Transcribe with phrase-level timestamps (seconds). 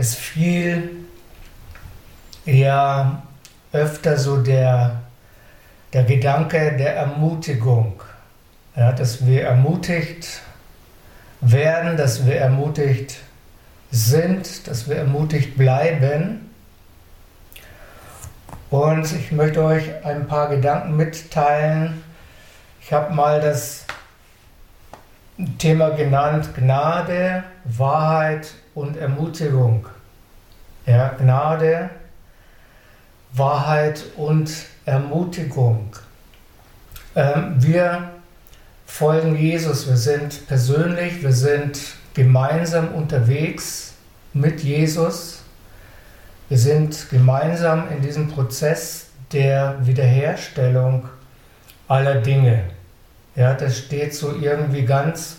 [0.00, 0.90] es fiel
[2.46, 3.22] ja
[3.70, 5.02] öfter so der,
[5.92, 8.02] der Gedanke der Ermutigung,
[8.76, 10.40] ja, dass wir ermutigt
[11.42, 13.18] werden, dass wir ermutigt
[13.90, 16.50] sind, dass wir ermutigt bleiben.
[18.70, 22.02] Und ich möchte euch ein paar Gedanken mitteilen.
[22.80, 23.84] Ich habe mal das
[25.58, 29.86] Thema genannt Gnade, Wahrheit und Ermutigung.
[30.86, 31.90] Ja, Gnade,
[33.32, 34.50] Wahrheit und
[34.86, 35.94] Ermutigung.
[37.14, 38.10] Ähm, wir
[38.86, 41.78] folgen Jesus, wir sind persönlich, wir sind
[42.14, 43.92] gemeinsam unterwegs
[44.32, 45.42] mit Jesus.
[46.48, 51.08] Wir sind gemeinsam in diesem Prozess der Wiederherstellung
[51.86, 52.64] aller Dinge.
[53.36, 55.36] Ja, das steht so irgendwie ganz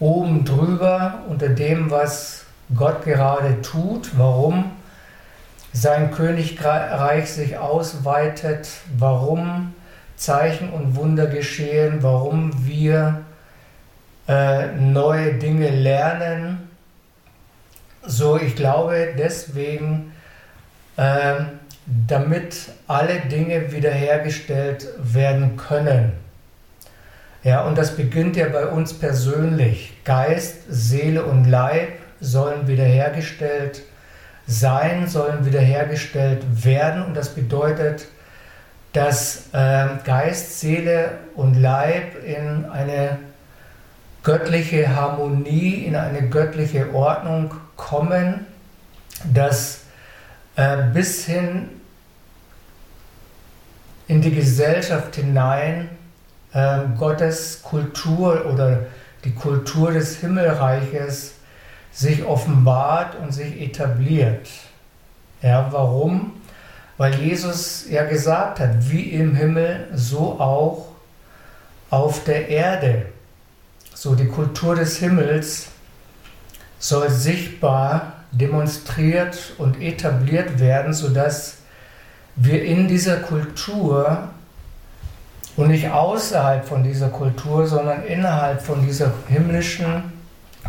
[0.00, 2.43] oben drüber unter dem, was
[2.74, 4.72] Gott gerade tut, warum
[5.72, 9.74] sein Königreich sich ausweitet, warum
[10.16, 13.22] Zeichen und Wunder geschehen, warum wir
[14.28, 16.68] äh, neue Dinge lernen.
[18.06, 20.12] So, ich glaube deswegen,
[20.96, 21.34] äh,
[21.86, 26.12] damit alle Dinge wiederhergestellt werden können.
[27.42, 29.92] Ja, und das beginnt ja bei uns persönlich.
[30.04, 33.82] Geist, Seele und Leib sollen wiederhergestellt
[34.46, 37.04] sein, sollen wiederhergestellt werden.
[37.04, 38.06] Und das bedeutet,
[38.92, 43.18] dass äh, Geist, Seele und Leib in eine
[44.22, 48.46] göttliche Harmonie, in eine göttliche Ordnung kommen,
[49.32, 49.80] dass
[50.56, 51.68] äh, bis hin
[54.06, 55.88] in die Gesellschaft hinein
[56.52, 58.86] äh, Gottes Kultur oder
[59.24, 61.34] die Kultur des Himmelreiches
[61.94, 64.48] sich offenbart und sich etabliert.
[65.40, 66.32] Ja, warum?
[66.98, 70.88] Weil Jesus ja gesagt hat, wie im Himmel, so auch
[71.90, 73.06] auf der Erde.
[73.94, 75.68] So die Kultur des Himmels
[76.78, 81.58] soll sichtbar demonstriert und etabliert werden, sodass
[82.36, 84.28] wir in dieser Kultur
[85.56, 90.12] und nicht außerhalb von dieser Kultur, sondern innerhalb von dieser himmlischen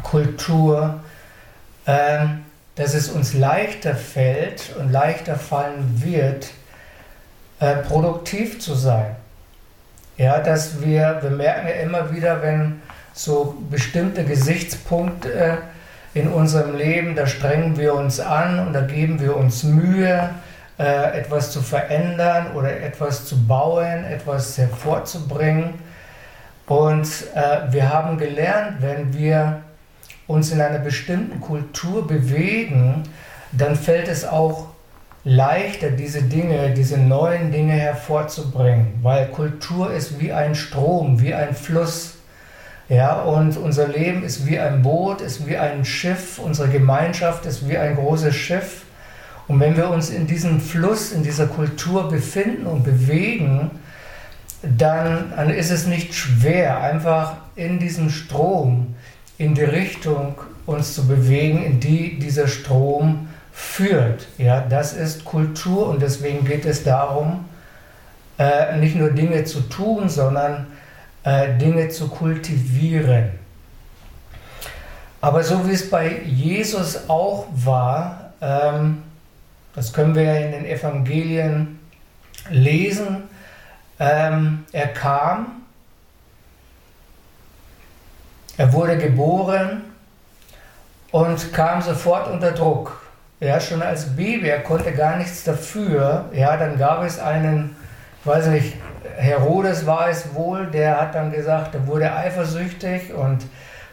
[0.03, 1.00] Kultur,
[1.85, 6.50] dass es uns leichter fällt und leichter fallen wird,
[7.59, 9.16] äh, produktiv zu sein.
[10.18, 12.81] Ja, dass wir, wir merken ja immer wieder, wenn
[13.13, 15.57] so bestimmte Gesichtspunkte äh,
[16.13, 20.29] in unserem Leben, da strengen wir uns an und da geben wir uns Mühe,
[20.78, 25.75] äh, etwas zu verändern oder etwas zu bauen, etwas hervorzubringen.
[26.68, 29.62] Und äh, wir haben gelernt, wenn wir
[30.28, 33.03] uns in einer bestimmten Kultur bewegen,
[33.52, 34.68] dann fällt es auch
[35.24, 41.56] leichter, diese Dinge, diese neuen Dinge hervorzubringen, weil Kultur ist wie ein Strom, wie ein
[41.56, 42.13] Fluss.
[42.88, 47.68] Ja, und unser Leben ist wie ein Boot, ist wie ein Schiff, unsere Gemeinschaft ist
[47.68, 48.84] wie ein großes Schiff.
[49.47, 53.72] Und wenn wir uns in diesem Fluss, in dieser Kultur befinden und bewegen,
[54.62, 58.96] dann, dann ist es nicht schwer, einfach in diesem Strom,
[59.38, 60.35] in die Richtung
[60.66, 64.28] uns zu bewegen, in die dieser Strom führt.
[64.38, 67.45] Ja, das ist Kultur und deswegen geht es darum,
[68.38, 70.68] äh, nicht nur Dinge zu tun, sondern
[71.24, 73.31] äh, Dinge zu kultivieren.
[75.22, 79.03] Aber so wie es bei Jesus auch war, ähm,
[79.74, 81.79] das können wir in den Evangelien
[82.50, 83.24] lesen.
[84.00, 85.63] Ähm, er kam,
[88.58, 89.82] er wurde geboren
[91.12, 93.02] und kam sofort unter Druck.
[93.40, 96.26] Ja, schon als Baby, er konnte gar nichts dafür.
[96.34, 97.76] Ja, dann gab es einen,
[98.24, 98.76] weiß nicht,
[99.18, 103.46] Herodes war es wohl, der hat dann gesagt, er wurde eifersüchtig und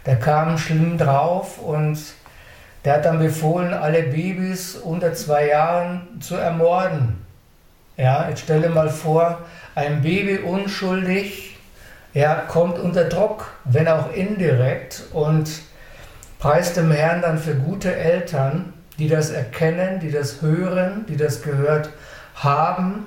[0.07, 1.99] der kam schlimm drauf und
[2.85, 7.25] der hat dann befohlen, alle Babys unter zwei Jahren zu ermorden.
[7.97, 9.39] Ja, jetzt stelle mal vor,
[9.75, 11.52] ein Baby unschuldig,
[12.15, 15.49] ja, kommt unter Druck, wenn auch indirekt und
[16.39, 21.43] preist dem Herrn dann für gute Eltern, die das erkennen, die das hören, die das
[21.43, 21.91] gehört
[22.35, 23.07] haben.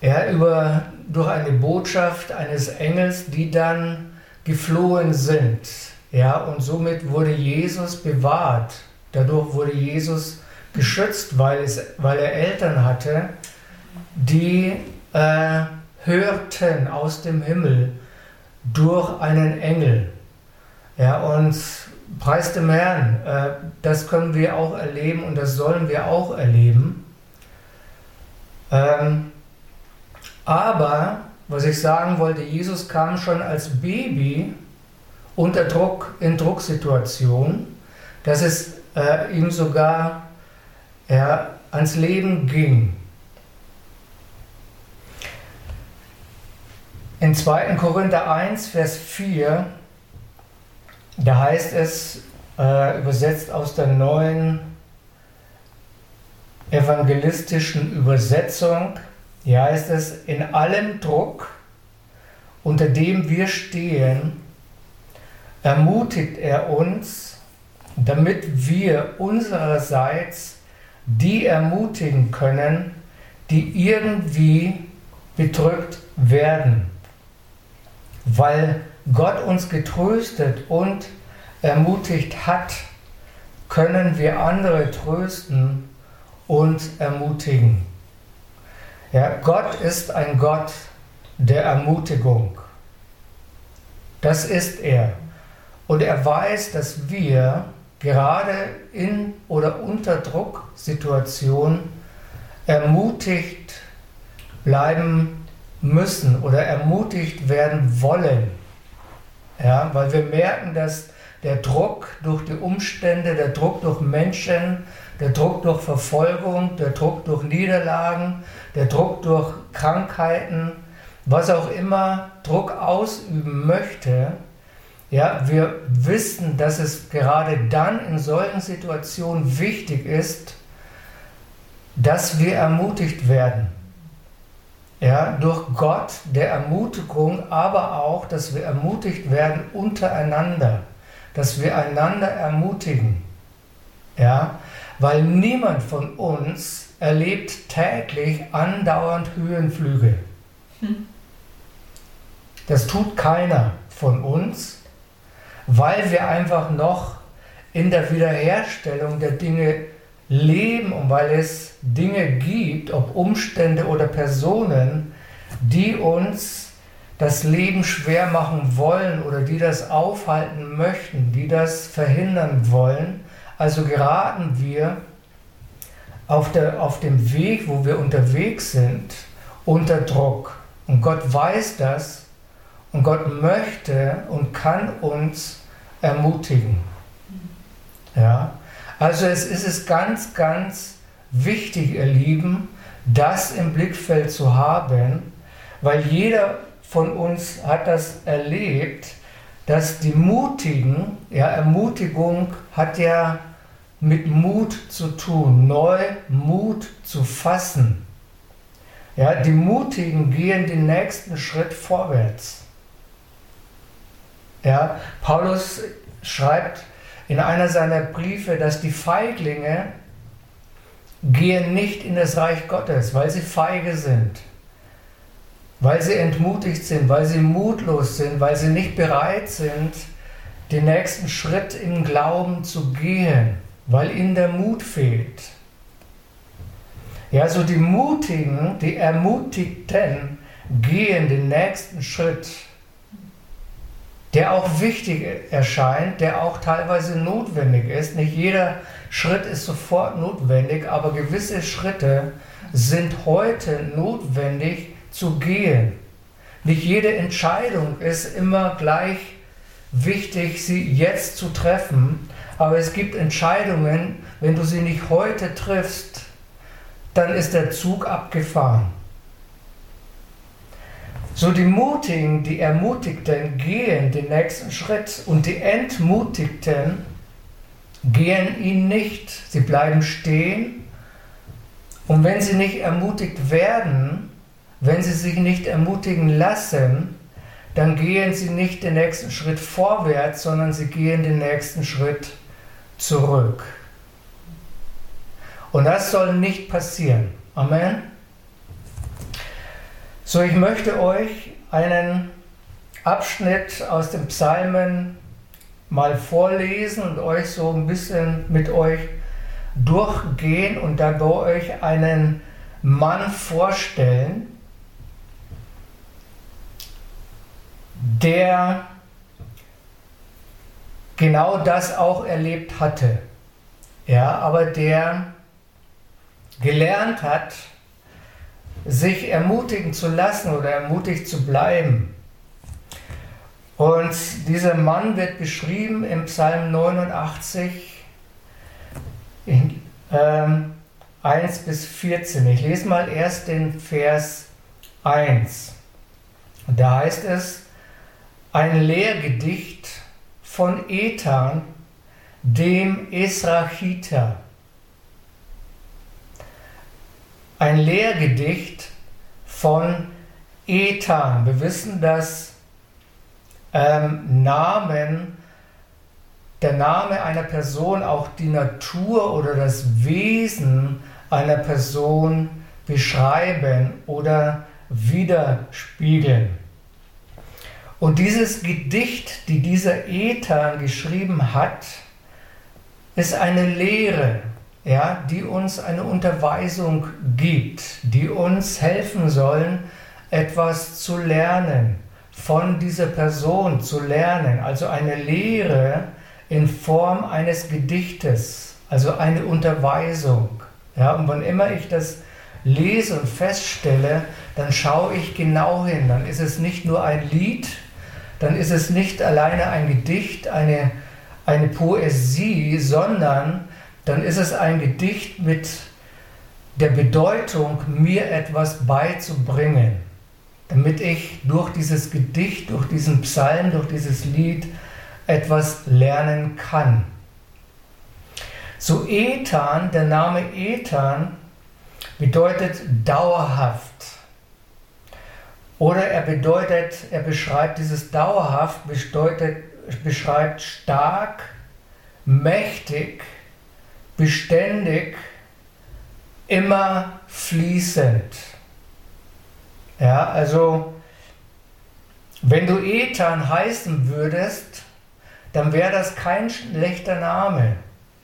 [0.00, 4.12] Ja, über, durch eine Botschaft eines Engels, die dann
[4.44, 5.68] geflohen sind.
[6.12, 8.74] Ja, und somit wurde Jesus bewahrt.
[9.12, 10.40] Dadurch wurde Jesus
[10.72, 13.30] geschützt, weil, es, weil er Eltern hatte,
[14.14, 14.76] die
[15.12, 15.62] äh,
[16.04, 17.92] hörten aus dem Himmel
[18.64, 20.10] durch einen Engel.
[20.96, 21.56] Ja, und
[22.18, 23.50] preis dem Herrn, äh,
[23.82, 27.04] das können wir auch erleben und das sollen wir auch erleben.
[28.70, 29.32] Ähm,
[30.44, 34.54] aber, was ich sagen wollte, Jesus kam schon als Baby
[35.36, 37.66] unter Druck, in Drucksituationen,
[38.24, 40.22] dass es äh, ihm sogar
[41.08, 42.94] ja, ans Leben ging.
[47.20, 47.74] In 2.
[47.76, 49.66] Korinther 1, Vers 4,
[51.18, 52.22] da heißt es,
[52.58, 54.60] äh, übersetzt aus der neuen
[56.70, 58.98] evangelistischen Übersetzung,
[59.44, 61.50] hier heißt es, in allem Druck,
[62.64, 64.40] unter dem wir stehen,
[65.62, 67.36] ermutigt er uns,
[67.96, 70.56] damit wir unsererseits
[71.04, 72.94] die ermutigen können,
[73.50, 74.84] die irgendwie
[75.36, 76.89] bedrückt werden,
[78.36, 78.82] weil
[79.12, 81.06] Gott uns getröstet und
[81.62, 82.72] ermutigt hat,
[83.68, 85.88] können wir andere trösten
[86.46, 87.86] und ermutigen.
[89.12, 90.72] Ja, Gott ist ein Gott
[91.38, 92.58] der Ermutigung.
[94.20, 95.12] Das ist er.
[95.86, 97.64] Und er weiß, dass wir
[97.98, 98.52] gerade
[98.92, 101.88] in oder unter Drucksituationen
[102.66, 103.74] ermutigt
[104.64, 105.39] bleiben
[105.82, 108.50] müssen oder ermutigt werden wollen.
[109.62, 111.10] Ja, weil wir merken, dass
[111.42, 114.84] der Druck durch die Umstände, der Druck durch Menschen,
[115.20, 118.42] der Druck durch Verfolgung, der Druck durch Niederlagen,
[118.74, 120.72] der Druck durch Krankheiten,
[121.26, 124.32] was auch immer Druck ausüben möchte,
[125.10, 130.54] ja, wir wissen, dass es gerade dann in solchen Situationen wichtig ist,
[131.96, 133.79] dass wir ermutigt werden.
[135.00, 140.82] Ja, durch Gott der Ermutigung, aber auch, dass wir ermutigt werden untereinander,
[141.34, 143.22] dass wir einander ermutigen.
[144.18, 144.58] Ja,
[144.98, 150.18] weil niemand von uns erlebt täglich andauernd Höhenflüge.
[150.80, 151.06] Hm.
[152.66, 154.80] Das tut keiner von uns
[155.72, 157.18] weil wir einfach noch
[157.72, 159.84] in der Wiederherstellung der Dinge
[160.30, 165.12] leben und weil es Dinge gibt, ob Umstände oder Personen,
[165.60, 166.68] die uns
[167.18, 173.20] das Leben schwer machen wollen oder die das aufhalten möchten, die das verhindern wollen.
[173.58, 174.98] Also geraten wir
[176.28, 179.12] auf, der, auf dem Weg, wo wir unterwegs sind,
[179.66, 180.56] unter Druck.
[180.86, 182.24] Und Gott weiß das
[182.92, 185.58] und Gott möchte und kann uns
[186.00, 186.78] ermutigen.
[188.14, 188.52] Ja?
[189.00, 190.96] Also es ist es ganz, ganz
[191.30, 192.68] wichtig, ihr Lieben,
[193.06, 195.32] das im Blickfeld zu haben,
[195.80, 199.14] weil jeder von uns hat das erlebt,
[199.64, 203.38] dass die Mutigen, ja, Ermutigung hat ja
[204.00, 205.98] mit Mut zu tun, neu
[206.28, 208.04] Mut zu fassen.
[209.16, 212.64] Ja, die Mutigen gehen den nächsten Schritt vorwärts.
[214.62, 215.80] Ja, Paulus
[216.22, 216.84] schreibt
[217.30, 219.92] in einer seiner Briefe, dass die Feiglinge
[221.22, 224.40] gehen nicht in das Reich Gottes, weil sie feige sind,
[225.78, 229.92] weil sie entmutigt sind, weil sie mutlos sind, weil sie nicht bereit sind,
[230.72, 235.40] den nächsten Schritt im Glauben zu gehen, weil ihnen der Mut fehlt.
[237.30, 240.38] Ja, so die Mutigen, die Ermutigten
[240.82, 242.48] gehen den nächsten Schritt
[244.34, 248.14] der auch wichtig erscheint, der auch teilweise notwendig ist.
[248.16, 248.76] Nicht jeder
[249.08, 252.32] Schritt ist sofort notwendig, aber gewisse Schritte
[252.72, 255.94] sind heute notwendig zu gehen.
[256.62, 259.18] Nicht jede Entscheidung ist immer gleich
[259.92, 266.22] wichtig, sie jetzt zu treffen, aber es gibt Entscheidungen, wenn du sie nicht heute triffst,
[267.14, 268.99] dann ist der Zug abgefahren.
[271.40, 276.98] So die Mutigen, die Ermutigten gehen den nächsten Schritt und die Entmutigten
[278.04, 279.30] gehen ihn nicht.
[279.48, 280.84] Sie bleiben stehen
[282.08, 284.28] und wenn sie nicht ermutigt werden,
[284.80, 287.18] wenn sie sich nicht ermutigen lassen,
[287.74, 292.32] dann gehen sie nicht den nächsten Schritt vorwärts, sondern sie gehen den nächsten Schritt
[292.98, 293.64] zurück.
[295.72, 297.28] Und das soll nicht passieren.
[297.54, 298.10] Amen.
[300.30, 302.30] So, ich möchte euch einen
[303.02, 305.18] Abschnitt aus dem Psalmen
[305.88, 309.00] mal vorlesen und euch so ein bisschen mit euch
[309.74, 312.42] durchgehen und dabei euch einen
[312.80, 314.56] Mann vorstellen,
[317.96, 318.86] der
[321.16, 323.18] genau das auch erlebt hatte.
[324.06, 325.24] Ja, aber der
[326.60, 327.52] gelernt hat,
[328.86, 332.14] sich ermutigen zu lassen oder ermutigt zu bleiben.
[333.76, 334.14] Und
[334.46, 338.04] dieser Mann wird beschrieben im Psalm 89,
[339.46, 339.80] in,
[340.12, 340.74] ähm,
[341.22, 342.46] 1 bis 14.
[342.46, 344.46] Ich lese mal erst den Vers
[345.04, 345.72] 1.
[346.66, 347.62] Da heißt es,
[348.52, 349.88] ein Lehrgedicht
[350.42, 351.62] von Ethan,
[352.42, 354.36] dem Esrachiter.
[357.60, 358.88] Ein Lehrgedicht
[359.44, 360.06] von
[360.66, 361.44] Ethan.
[361.44, 362.54] Wir wissen, dass
[363.74, 365.36] ähm, Namen,
[366.62, 372.48] der Name einer Person auch die Natur oder das Wesen einer Person
[372.86, 376.48] beschreiben oder widerspiegeln.
[377.98, 381.84] Und dieses Gedicht, die dieser Ethan geschrieben hat,
[383.16, 384.40] ist eine Lehre,
[384.84, 387.06] ja, die uns eine Unterweisung
[387.36, 389.80] gibt, die uns helfen sollen,
[390.30, 391.96] etwas zu lernen,
[392.30, 394.60] von dieser Person zu lernen.
[394.60, 396.04] Also eine Lehre
[396.48, 400.62] in Form eines Gedichtes, also eine Unterweisung.
[400.96, 402.18] Ja, und wann immer ich das
[402.64, 404.22] lese und feststelle,
[404.56, 406.08] dann schaue ich genau hin.
[406.08, 407.68] Dann ist es nicht nur ein Lied,
[408.38, 410.90] dann ist es nicht alleine ein Gedicht, eine,
[411.46, 413.68] eine Poesie, sondern
[414.10, 415.68] dann ist es ein Gedicht mit
[416.74, 420.00] der Bedeutung, mir etwas beizubringen,
[420.66, 424.66] damit ich durch dieses Gedicht, durch diesen Psalm, durch dieses Lied
[425.28, 427.04] etwas lernen kann.
[428.78, 431.36] So Ethan, der Name Ethan
[432.18, 434.16] bedeutet dauerhaft.
[435.78, 441.44] Oder er bedeutet, er beschreibt dieses dauerhaft, bedeutet, beschreibt stark,
[442.24, 443.22] mächtig,
[444.20, 445.16] beständig,
[446.46, 448.34] immer fließend.
[449.98, 450.92] Ja, also
[452.42, 454.82] wenn du Ethan heißen würdest,
[455.54, 457.76] dann wäre das kein schlechter Name.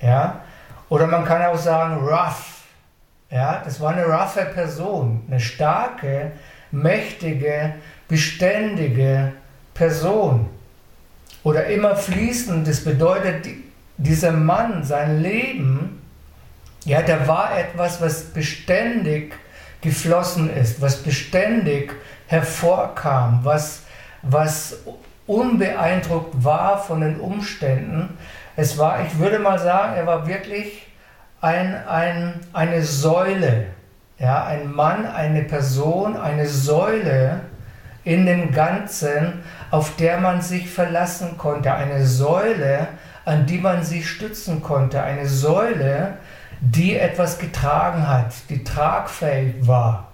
[0.02, 0.42] Ja?
[0.90, 2.64] Oder man kann auch sagen rough.
[3.30, 3.62] Ja?
[3.64, 6.32] Das war eine roughe Person, eine starke,
[6.72, 7.74] mächtige,
[8.06, 9.32] beständige
[9.72, 10.50] Person.
[11.42, 13.46] Oder immer fließend, das bedeutet,
[13.96, 16.02] dieser Mann, sein Leben,
[16.84, 19.34] ja, da war etwas, was beständig
[19.80, 21.92] geflossen ist, was beständig
[22.26, 23.82] hervorkam, was,
[24.22, 24.78] was
[25.26, 28.16] unbeeindruckt war von den Umständen.
[28.56, 30.86] Es war, ich würde mal sagen, er war wirklich
[31.40, 33.66] ein, ein, eine Säule
[34.18, 37.40] ja, ein Mann, eine Person, eine Säule
[38.04, 42.88] in dem Ganzen, auf der man sich verlassen konnte, eine Säule,
[43.26, 46.16] an die man sich stützen konnte, eine Säule,
[46.60, 50.08] die etwas getragen hat, die tragfähig war.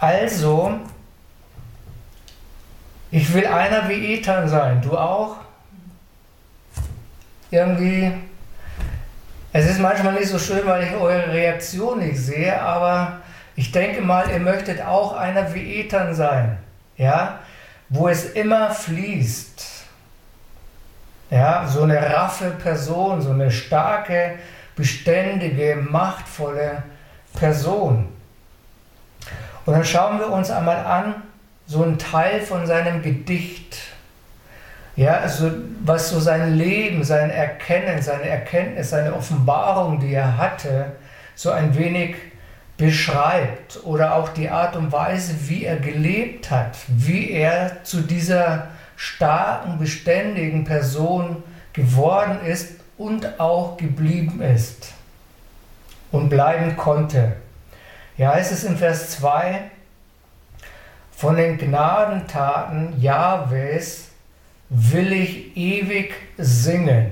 [0.00, 0.80] Also,
[3.12, 5.36] ich will einer wie Ethan sein, du auch?
[7.52, 8.10] Irgendwie
[9.54, 13.20] es ist manchmal nicht so schön, weil ich eure Reaktion nicht sehe, aber
[13.54, 16.56] ich denke mal, ihr möchtet auch einer wie Ethan sein,
[16.96, 17.40] ja,
[17.90, 19.71] wo es immer fließt.
[21.32, 24.34] Ja, so eine raffe Person, so eine starke,
[24.76, 26.82] beständige, machtvolle
[27.34, 28.08] Person.
[29.64, 31.14] Und dann schauen wir uns einmal an,
[31.66, 33.78] so ein Teil von seinem Gedicht.
[34.94, 35.50] Ja, also
[35.82, 40.92] was so sein Leben, sein Erkennen, seine Erkenntnis, seine Offenbarung, die er hatte,
[41.34, 42.14] so ein wenig
[42.76, 48.71] beschreibt oder auch die Art und Weise, wie er gelebt hat, wie er zu dieser
[49.02, 51.42] starken, beständigen Person
[51.72, 54.92] geworden ist und auch geblieben ist
[56.12, 57.32] und bleiben konnte.
[58.16, 59.62] Ja, es in Vers 2,
[61.10, 64.10] von den Gnadentaten Jahwes
[64.68, 67.10] will ich ewig singen.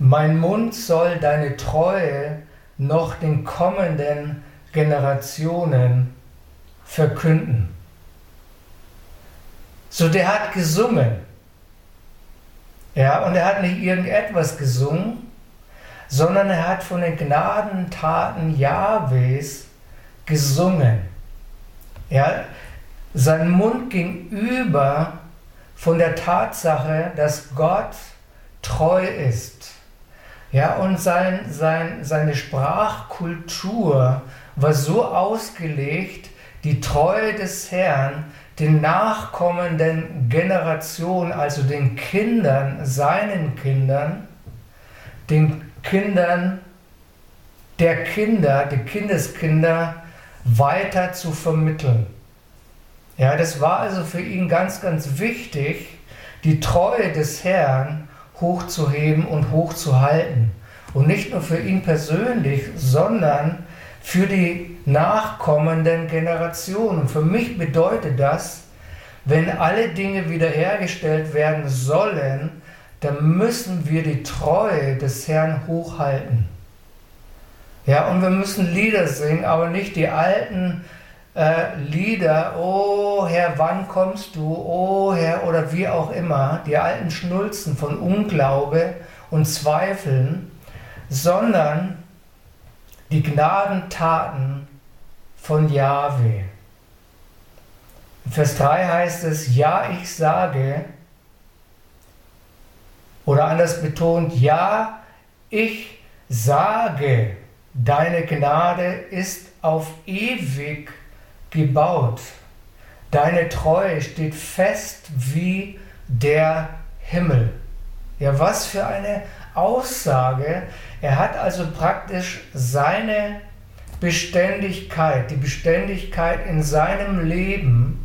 [0.00, 2.42] Mein Mund soll deine Treue
[2.76, 6.12] noch den kommenden Generationen
[6.84, 7.71] verkünden.
[9.92, 11.18] So, der hat gesungen.
[12.94, 15.30] Ja, und er hat nicht irgendetwas gesungen,
[16.08, 19.66] sondern er hat von den Gnadentaten Jahwes
[20.24, 21.00] gesungen.
[22.08, 22.44] Ja,
[23.12, 25.12] sein Mund ging über
[25.76, 27.94] von der Tatsache, dass Gott
[28.62, 29.72] treu ist.
[30.52, 34.22] Ja, und sein, sein, seine Sprachkultur
[34.56, 36.30] war so ausgelegt,
[36.64, 38.24] die Treue des Herrn
[38.58, 44.28] den nachkommenden Generationen, also den Kindern, seinen Kindern,
[45.30, 46.60] den Kindern
[47.78, 50.02] der Kinder, der Kindeskinder
[50.44, 52.06] weiter zu vermitteln.
[53.16, 55.88] Ja, das war also für ihn ganz, ganz wichtig,
[56.44, 58.08] die Treue des Herrn
[58.40, 60.50] hochzuheben und hochzuhalten.
[60.94, 63.64] Und nicht nur für ihn persönlich, sondern
[64.02, 67.08] für die nachkommenden Generationen.
[67.08, 68.64] Für mich bedeutet das,
[69.24, 72.62] wenn alle Dinge wiederhergestellt werden sollen,
[73.00, 76.48] dann müssen wir die Treue des Herrn hochhalten.
[77.86, 80.84] Ja, und wir müssen Lieder singen, aber nicht die alten
[81.34, 87.10] äh, Lieder, oh Herr, wann kommst du, oh Herr, oder wie auch immer, die alten
[87.10, 88.94] Schnulzen von Unglaube
[89.30, 90.50] und Zweifeln,
[91.08, 91.96] sondern
[93.10, 94.68] die Gnadentaten
[95.42, 96.44] von Jahwe.
[98.30, 100.84] Vers 3 heißt es, ja, ich sage,
[103.24, 105.00] oder anders betont, ja,
[105.50, 107.36] ich sage,
[107.74, 110.92] deine Gnade ist auf ewig
[111.50, 112.20] gebaut.
[113.10, 116.68] Deine Treue steht fest wie der
[117.00, 117.52] Himmel.
[118.18, 119.22] Ja, was für eine
[119.54, 120.62] Aussage.
[121.00, 123.40] Er hat also praktisch seine
[124.02, 128.04] Beständigkeit, die Beständigkeit in seinem Leben,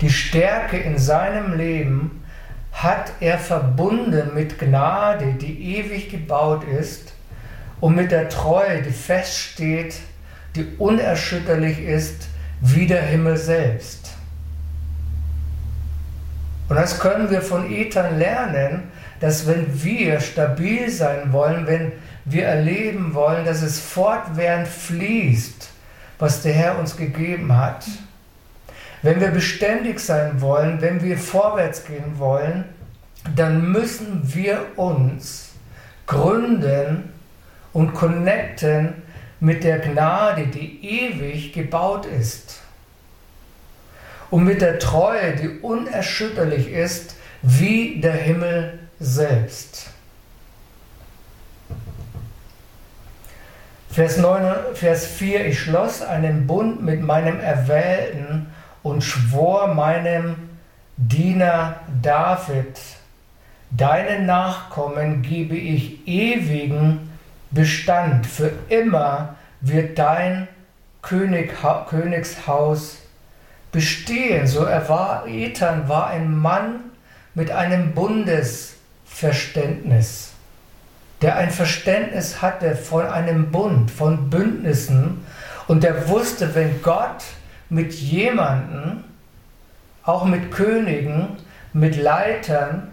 [0.00, 2.24] die Stärke in seinem Leben
[2.72, 7.14] hat er verbunden mit Gnade, die ewig gebaut ist,
[7.80, 10.00] und mit der Treue, die feststeht,
[10.56, 12.26] die unerschütterlich ist,
[12.60, 14.16] wie der Himmel selbst.
[16.68, 21.92] Und das können wir von Ethan lernen, dass wenn wir stabil sein wollen, wenn
[22.30, 25.70] wir erleben wollen, dass es fortwährend fließt,
[26.18, 27.86] was der Herr uns gegeben hat,
[29.02, 32.64] wenn wir beständig sein wollen, wenn wir vorwärts gehen wollen,
[33.36, 35.50] dann müssen wir uns
[36.06, 37.12] gründen
[37.72, 39.02] und connecten
[39.40, 42.60] mit der Gnade, die ewig gebaut ist.
[44.30, 49.90] Und mit der Treue, die unerschütterlich ist, wie der Himmel selbst.
[53.98, 58.46] Vers, 9, Vers 4, ich schloss einen Bund mit meinem Erwählten
[58.84, 60.36] und schwor meinem
[60.96, 62.78] Diener David,
[63.72, 67.10] deinen Nachkommen gebe ich ewigen
[67.50, 70.46] Bestand, für immer wird dein
[71.02, 71.54] König,
[71.90, 72.98] Königshaus
[73.72, 74.46] bestehen.
[74.46, 76.84] So er war, Ethan war ein Mann
[77.34, 80.27] mit einem Bundesverständnis,
[81.22, 85.24] der ein Verständnis hatte von einem Bund, von Bündnissen
[85.66, 87.24] und der wusste, wenn Gott
[87.68, 89.04] mit jemanden,
[90.04, 91.36] auch mit Königen,
[91.72, 92.92] mit Leitern,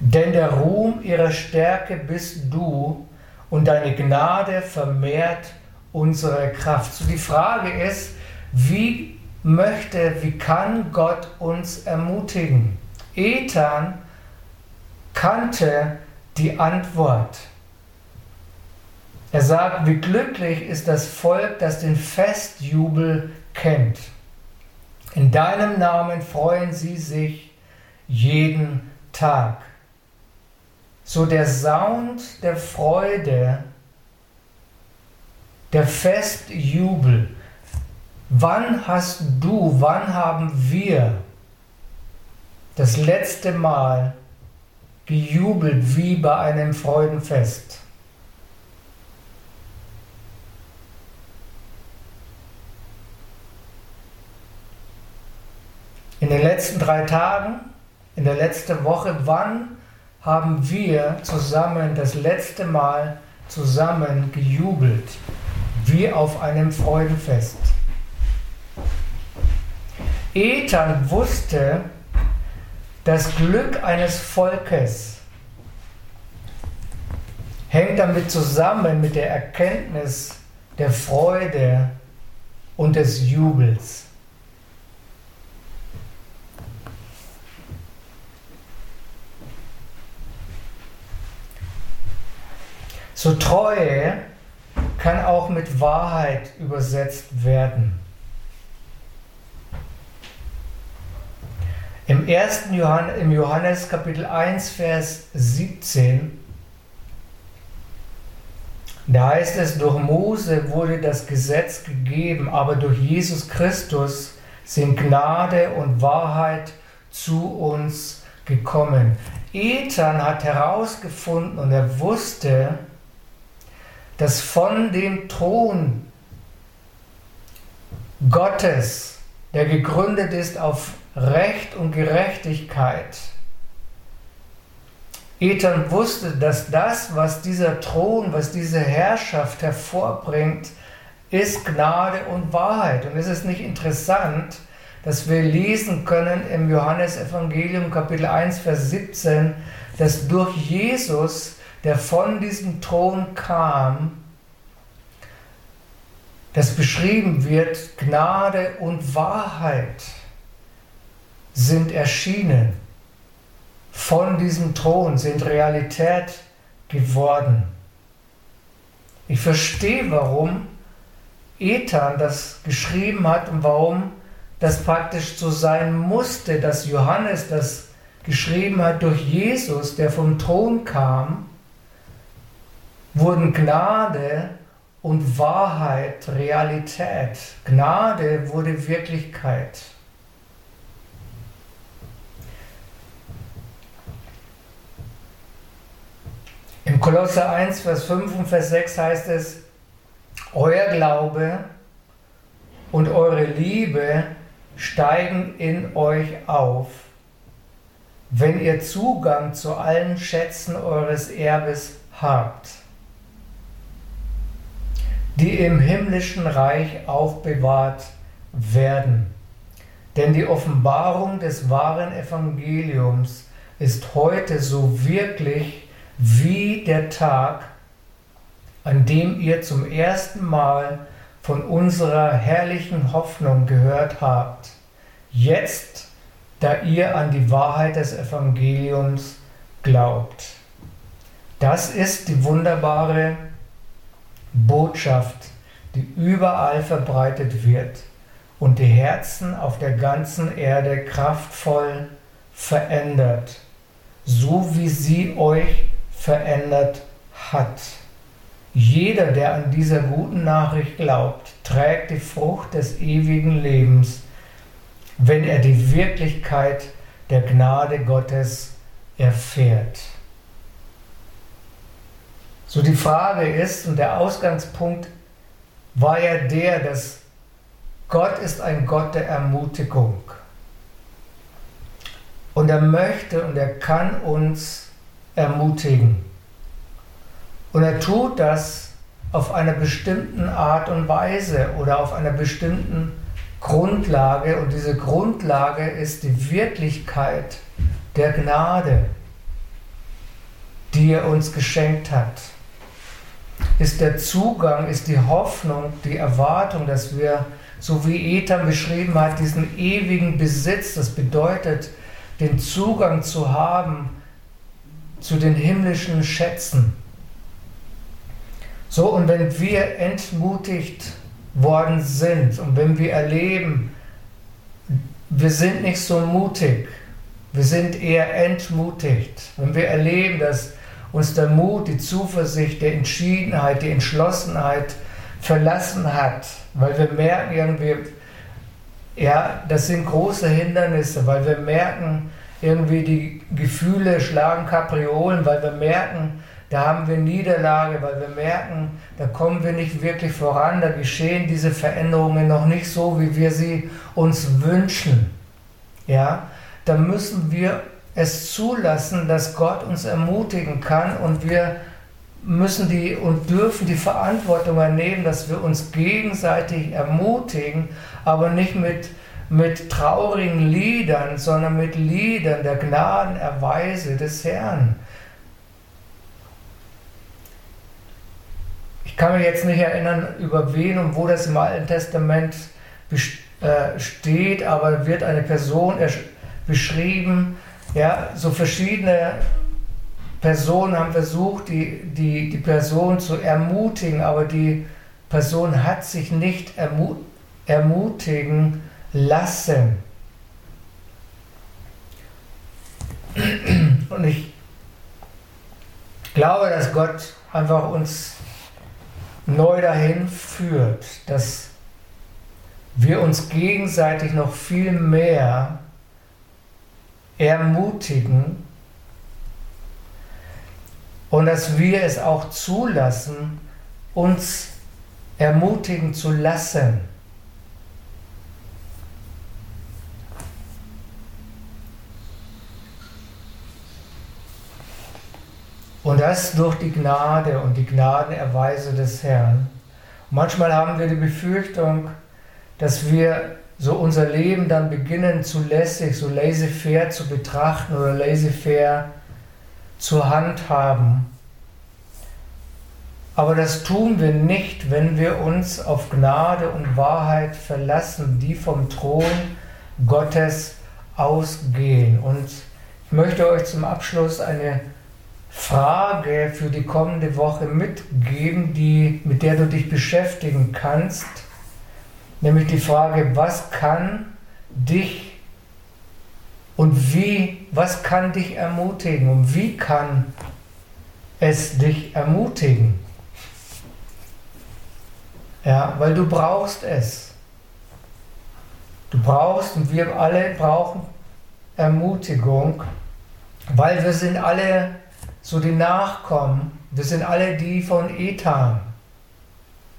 [0.00, 3.08] Denn der Ruhm ihrer Stärke bist du
[3.48, 5.54] und deine Gnade vermehrt
[5.92, 6.92] unsere Kraft.
[6.92, 8.17] So die Frage ist,
[8.52, 12.78] wie möchte, wie kann Gott uns ermutigen?
[13.14, 13.98] Ethan
[15.14, 15.98] kannte
[16.36, 17.38] die Antwort.
[19.30, 23.98] Er sagt, wie glücklich ist das Volk, das den Festjubel kennt.
[25.14, 27.50] In deinem Namen freuen sie sich
[28.06, 29.58] jeden Tag.
[31.04, 33.64] So der Sound der Freude,
[35.72, 37.28] der Festjubel.
[38.30, 41.14] Wann hast du, wann haben wir
[42.76, 44.12] das letzte Mal
[45.06, 47.80] gejubelt wie bei einem Freudenfest?
[56.20, 57.60] In den letzten drei Tagen,
[58.14, 59.78] in der letzten Woche, wann
[60.20, 65.08] haben wir zusammen das letzte Mal zusammen gejubelt,
[65.86, 67.77] wie auf einem Freudenfest?
[70.34, 71.84] Ethan wusste,
[73.04, 75.18] das Glück eines Volkes
[77.68, 80.36] hängt damit zusammen mit der Erkenntnis
[80.78, 81.90] der Freude
[82.76, 84.04] und des Jubels.
[93.14, 94.18] So Treue
[94.98, 98.07] kann auch mit Wahrheit übersetzt werden.
[102.08, 102.68] Im 1.
[102.72, 106.42] Johannes, im Johannes Kapitel 1, Vers 17,
[109.06, 114.32] da heißt es, durch Mose wurde das Gesetz gegeben, aber durch Jesus Christus
[114.64, 116.72] sind Gnade und Wahrheit
[117.10, 119.18] zu uns gekommen.
[119.52, 122.78] Ethan hat herausgefunden und er wusste,
[124.16, 126.10] dass von dem Thron
[128.30, 129.18] Gottes,
[129.52, 133.18] der gegründet ist auf Recht und Gerechtigkeit,
[135.40, 140.68] Ethan wusste, dass das, was dieser Thron, was diese Herrschaft hervorbringt,
[141.30, 143.06] ist Gnade und Wahrheit.
[143.06, 144.56] Und es ist nicht interessant,
[145.04, 149.54] dass wir lesen können im Johannesevangelium Kapitel 1, Vers 17,
[149.96, 154.24] dass durch Jesus der von diesem Thron kam,
[156.54, 160.02] das beschrieben wird, Gnade und Wahrheit
[161.58, 162.72] sind erschienen,
[163.90, 166.38] von diesem Thron sind Realität
[166.88, 167.64] geworden.
[169.26, 170.68] Ich verstehe, warum
[171.58, 174.12] Ethan das geschrieben hat und warum
[174.60, 177.88] das praktisch so sein musste, dass Johannes das
[178.22, 181.46] geschrieben hat durch Jesus, der vom Thron kam
[183.14, 184.50] wurden Gnade
[185.02, 187.36] und Wahrheit Realität.
[187.64, 189.80] Gnade wurde Wirklichkeit.
[196.88, 199.58] Im Kolosser 1, Vers 5 und Vers 6 heißt es,
[200.54, 201.58] euer Glaube
[202.92, 204.24] und eure Liebe
[204.74, 206.86] steigen in euch auf,
[208.30, 212.70] wenn ihr Zugang zu allen Schätzen eures Erbes habt,
[215.36, 218.02] die im himmlischen Reich aufbewahrt
[218.54, 219.26] werden.
[220.16, 223.44] Denn die Offenbarung des wahren Evangeliums
[223.78, 225.87] ist heute so wirklich
[226.18, 227.64] wie der Tag,
[228.84, 230.98] an dem ihr zum ersten Mal
[231.42, 234.70] von unserer herrlichen Hoffnung gehört habt,
[235.30, 236.08] jetzt,
[236.60, 239.36] da ihr an die Wahrheit des Evangeliums
[239.82, 240.44] glaubt.
[241.60, 243.36] Das ist die wunderbare
[244.52, 245.36] Botschaft,
[245.94, 247.98] die überall verbreitet wird
[248.58, 252.08] und die Herzen auf der ganzen Erde kraftvoll
[252.52, 253.60] verändert,
[254.24, 255.87] so wie sie euch
[256.18, 257.02] verändert
[257.52, 257.80] hat.
[258.74, 264.20] Jeder, der an dieser guten Nachricht glaubt, trägt die Frucht des ewigen Lebens,
[265.16, 266.84] wenn er die Wirklichkeit
[267.30, 268.74] der Gnade Gottes
[269.16, 269.98] erfährt.
[272.66, 275.08] So die Frage ist, und der Ausgangspunkt
[275.94, 277.20] war ja der, dass
[278.08, 280.22] Gott ist ein Gott der Ermutigung.
[282.54, 284.87] Und er möchte und er kann uns
[285.38, 286.16] ermutigen.
[287.72, 288.90] Und er tut das
[289.32, 293.12] auf einer bestimmten Art und Weise oder auf einer bestimmten
[293.60, 294.60] Grundlage.
[294.60, 297.58] Und diese Grundlage ist die Wirklichkeit
[298.16, 299.06] der Gnade,
[300.94, 302.40] die er uns geschenkt hat.
[303.78, 307.44] Ist der Zugang, ist die Hoffnung, die Erwartung, dass wir,
[307.80, 311.90] so wie Ethan beschrieben hat, diesen ewigen Besitz, das bedeutet,
[312.40, 314.10] den Zugang zu haben
[315.20, 316.94] zu den himmlischen Schätzen.
[318.88, 321.04] So, und wenn wir entmutigt
[321.54, 323.94] worden sind und wenn wir erleben,
[325.30, 326.88] wir sind nicht so mutig,
[327.52, 330.72] wir sind eher entmutigt, wenn wir erleben, dass
[331.12, 334.94] uns der Mut, die Zuversicht, die Entschiedenheit, die Entschlossenheit
[335.40, 337.94] verlassen hat, weil wir merken irgendwie,
[339.16, 345.72] ja, das sind große Hindernisse, weil wir merken, irgendwie die Gefühle schlagen Kapriolen, weil wir
[345.72, 350.90] merken, da haben wir Niederlage, weil wir merken, da kommen wir nicht wirklich voran, da
[350.90, 355.30] geschehen diese Veränderungen noch nicht so, wie wir sie uns wünschen.
[356.06, 356.48] Ja,
[356.84, 357.82] da müssen wir
[358.14, 361.76] es zulassen, dass Gott uns ermutigen kann und wir
[362.42, 367.88] müssen die und dürfen die Verantwortung übernehmen, dass wir uns gegenseitig ermutigen,
[368.24, 369.10] aber nicht mit,
[369.48, 374.96] mit traurigen Liedern, sondern mit Liedern der Gnadenerweise des Herrn.
[379.18, 382.54] kann mich jetzt nicht erinnern, über wen und wo das im Alten Testament
[383.10, 385.94] äh, steht, aber wird eine Person
[386.66, 387.56] beschrieben,
[387.94, 389.32] ja, so verschiedene
[390.40, 394.86] Personen haben versucht, die, die, die Person zu ermutigen, aber die
[395.28, 396.74] Person hat sich nicht
[397.66, 398.82] ermutigen
[399.12, 399.98] lassen.
[404.08, 404.52] Und ich
[406.34, 408.34] glaube, dass Gott einfach uns
[409.46, 411.68] neu dahin führt, dass
[412.96, 415.78] wir uns gegenseitig noch viel mehr
[417.38, 418.64] ermutigen
[421.30, 423.60] und dass wir es auch zulassen,
[424.14, 424.68] uns
[425.38, 427.00] ermutigen zu lassen.
[436.08, 439.68] Und das durch die Gnade und die Gnadenerweise des Herrn.
[440.30, 442.08] Und manchmal haben wir die Befürchtung,
[442.78, 449.10] dass wir so unser Leben dann beginnen zu lässig, so laissez-faire zu betrachten oder laissez-faire
[449.98, 451.26] zur Hand haben.
[453.36, 458.88] Aber das tun wir nicht, wenn wir uns auf Gnade und Wahrheit verlassen, die vom
[458.88, 459.24] Thron
[460.06, 460.76] Gottes
[461.16, 462.18] ausgehen.
[462.20, 462.48] Und
[463.04, 464.80] ich möchte euch zum Abschluss eine
[465.50, 471.26] Frage für die kommende Woche mitgeben, die, mit der du dich beschäftigen kannst.
[472.40, 474.36] Nämlich die Frage, was kann
[474.70, 475.32] dich
[476.76, 480.32] und wie, was kann dich ermutigen und wie kann
[481.40, 482.98] es dich ermutigen.
[485.64, 487.32] Ja, weil du brauchst es.
[489.10, 491.02] Du brauchst und wir alle brauchen
[491.76, 492.82] Ermutigung,
[493.74, 494.96] weil wir sind alle
[495.48, 498.80] so die Nachkommen, wir sind alle die von Ethan.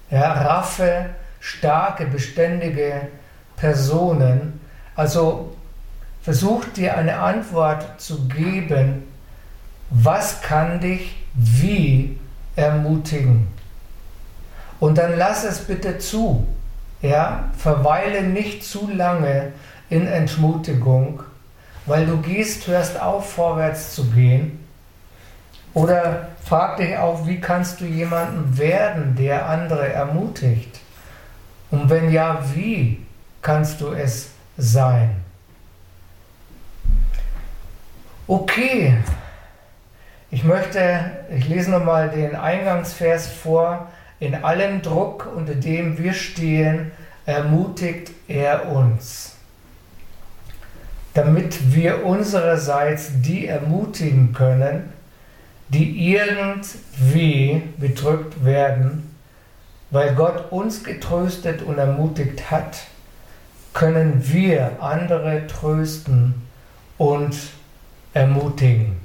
[0.08, 1.06] Ja, raffe,
[1.40, 3.08] starke, beständige
[3.56, 4.60] Personen.
[4.94, 5.56] Also
[6.22, 9.02] versuch dir eine Antwort zu geben,
[9.90, 12.16] was kann dich wie
[12.54, 13.48] ermutigen.
[14.78, 16.46] Und dann lass es bitte zu.
[17.02, 19.50] Ja, verweile nicht zu lange
[19.88, 21.24] in Entmutigung,
[21.86, 24.59] weil du gehst, hörst auf, vorwärts zu gehen.
[25.74, 30.80] Oder frag dich auch, wie kannst du jemanden werden, der andere ermutigt?
[31.70, 33.06] Und wenn ja, wie
[33.40, 35.10] kannst du es sein?
[38.26, 38.96] Okay,
[40.30, 43.88] ich möchte, ich lese nochmal den Eingangsvers vor.
[44.20, 46.92] In allem Druck, unter dem wir stehen,
[47.26, 49.34] ermutigt er uns,
[51.14, 54.92] damit wir unsererseits die ermutigen können,
[55.70, 59.14] die irgendwie bedrückt werden,
[59.90, 62.78] weil Gott uns getröstet und ermutigt hat,
[63.72, 66.34] können wir andere trösten
[66.98, 67.36] und
[68.12, 68.96] ermutigen.